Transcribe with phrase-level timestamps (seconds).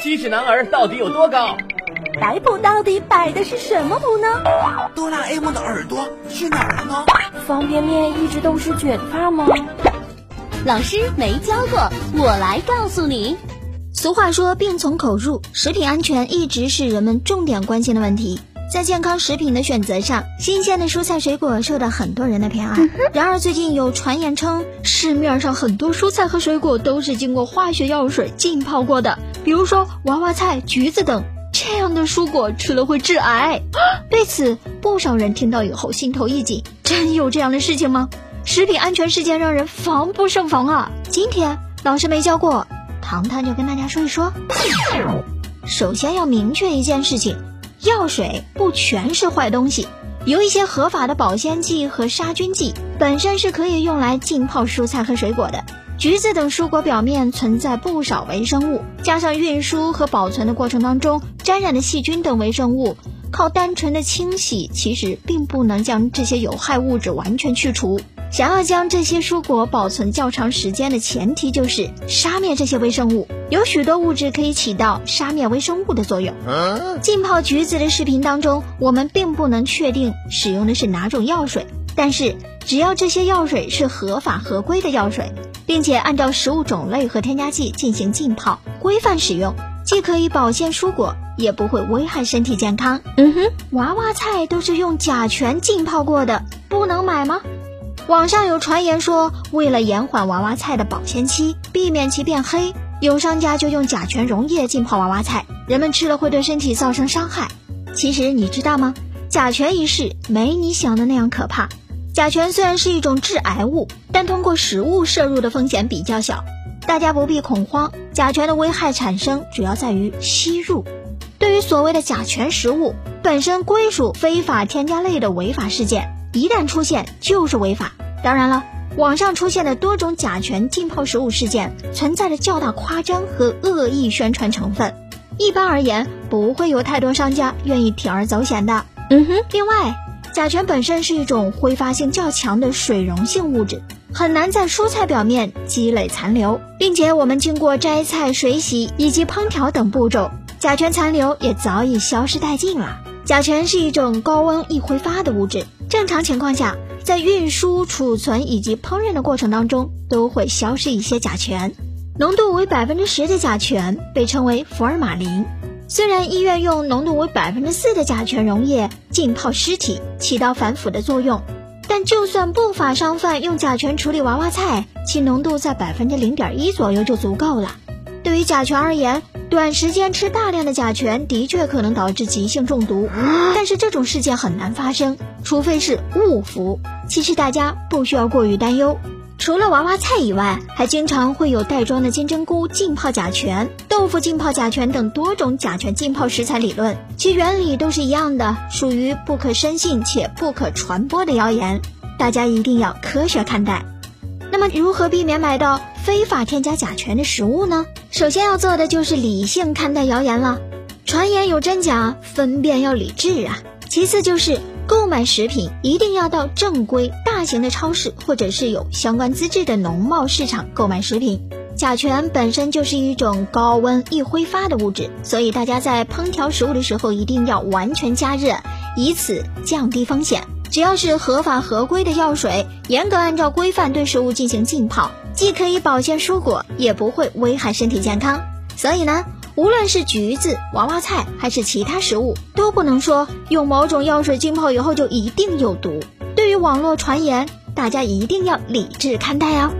[0.00, 1.56] 七尺男儿到底有多高？
[2.20, 4.28] 摆谱到底摆的是什么谱呢？
[4.94, 7.04] 哆啦 A 梦的耳朵去哪儿了呢？
[7.46, 9.46] 方便面一直都是卷发吗？
[10.64, 13.36] 老师没教过，我来告诉你。
[13.92, 18.40] 俗话说，病从口入，食品安全一直是人们重点关心的问题。
[18.72, 22.76] 在健康食品的选择上，新鲜的蔬菜水果受到很多人的偏爱。
[23.14, 29.18] 然而，最近有传言称，市面上很多蔬菜和水果都是经过化学药水浸泡过的，
[29.48, 31.24] 比如说娃娃菜、橘子等。
[31.54, 33.62] 这样的蔬果吃了会致癌。
[34.10, 38.10] 对此，不少人听到以后心头一紧：真有这样的事情吗？
[38.44, 40.90] 食品安全事件让人防不胜防啊！
[41.08, 42.66] 今天老师没教过，
[43.00, 44.34] 糖糖就跟大家说一说。
[45.64, 47.38] 首先要明确一件事情。
[47.80, 49.88] 药水不全是坏东西，
[50.26, 55.64] 有一些合法的保鲜剂和杀菌剂本身是可以用来浸泡蔬菜和水果的。
[55.98, 62.96] 橘子等蔬果表面存在不少微生物，加上运输和保存的过程当中沾染的细菌等微生物，
[63.32, 68.00] 靠单纯的清洗其实并不能将这些有害物质完全去除。
[68.30, 76.32] 想要将这些蔬果保存较长时间的前提就是杀灭这些微生物，有许多物质可以起到杀灭微生物的作用。
[77.02, 85.32] 浸泡橘子的视频当中，我们并不能确定使用的是哪种药水，但是只要这些药水是合法合规的药水，
[85.68, 93.02] 并且按照食物种类和添加剂进行浸泡，规范使用，既可以保鲜蔬果，也不会危害身体健康。
[93.18, 97.42] 嗯哼，娃娃菜都是用甲醛浸泡过的，不能买吗？
[98.06, 102.72] 网上有传言说，为了延缓娃娃菜的保鲜期，避免其变黑，
[103.02, 107.48] 有商家就用甲醛溶液浸泡娃娃菜，人们吃了会对身体造成伤害。
[107.94, 108.94] 其实你知道吗？
[109.28, 111.68] 甲醛一事没你想的那样可怕。
[112.18, 116.42] 甲醛虽然是一种致癌物，但通过食物摄入的风险比较小，
[116.84, 117.92] 大家不必恐慌。
[118.12, 120.84] 甲醛的危害产生主要在于吸入。
[121.38, 126.12] 对于所谓的甲醛食物，本身归属非法添加类的违法事件。
[126.32, 127.92] 一旦出现就是违法。
[128.24, 128.64] 当然了，
[128.96, 134.92] 网上出现的多种甲醛浸泡食物事件，存在着较大夸张和恶意宣传成分。
[135.38, 138.86] 一般而言，不会有太多商家愿意铤而走险的。
[139.08, 139.36] 嗯哼。
[139.52, 139.94] 另外，
[140.38, 143.82] 甲醛本身是一种挥发性较强的水溶性物质，
[144.14, 153.00] 很难在蔬菜表面积累残留，并且我们经过摘菜、水洗以及烹调等步骤，甲醛残留也早已消失殆尽了。
[153.24, 155.66] 甲醛是一种高温易挥发的物质。
[155.90, 161.72] 正常情况下，在运输、储存以及烹饪的过程当中，都会消失一些甲醛，
[162.16, 165.44] 浓度为百分之十的甲醛被称为福尔马林。
[165.90, 171.40] 虽然医院用浓度为百分之四的甲醛溶液浸泡尸体，起到反腐的作用，
[171.88, 177.76] 但就算不法商贩用甲醛处理娃娃菜，其浓度在百分之零点一左右就足够了。
[178.22, 183.08] 对于甲醛而言，短时间吃大量的甲醛的确可能导致急性中毒，
[183.56, 186.80] 但是这种事件很难发生，除非是误服。
[187.08, 188.98] 其实大家不需要过于担忧。
[189.38, 201.80] 除了娃娃菜以外，还经常会有袋装的金针菇浸泡甲醛、豆腐浸泡甲醛等多种甲醛浸泡食材理论，其原理都是一样的，属于不可深信且不可传播的谣言，
[202.18, 203.84] 大家一定要科学看待。
[204.50, 207.86] 那么，如何避免买到非法添加甲醛的食物呢？
[208.10, 210.58] 首先要做的就是理性看待谣言了。
[211.06, 213.58] 传言有真假，分辨要理智啊。
[213.88, 221.40] 其次就是购买食品一定要到正规大型的超市，或者是有相关资质的农贸市场购买食品。
[221.74, 228.56] 甲醛本身就是一种高温易挥发的物质，所以大家在烹调食物的时候一定要完全加热，
[228.96, 230.42] 以此降低风险。
[230.70, 238.42] 只要是合法合规的药水，严格按照规范对食物进行浸泡，既可以保鲜蔬果，也不会危害身体健康。
[238.76, 239.24] 所以呢，
[239.58, 245.98] 无论是橘子、娃娃菜还是其他食物，都不能说用某种药水浸泡以后就一定有毒。
[246.36, 249.72] 对于网络传言，大家一定要理智看待哦。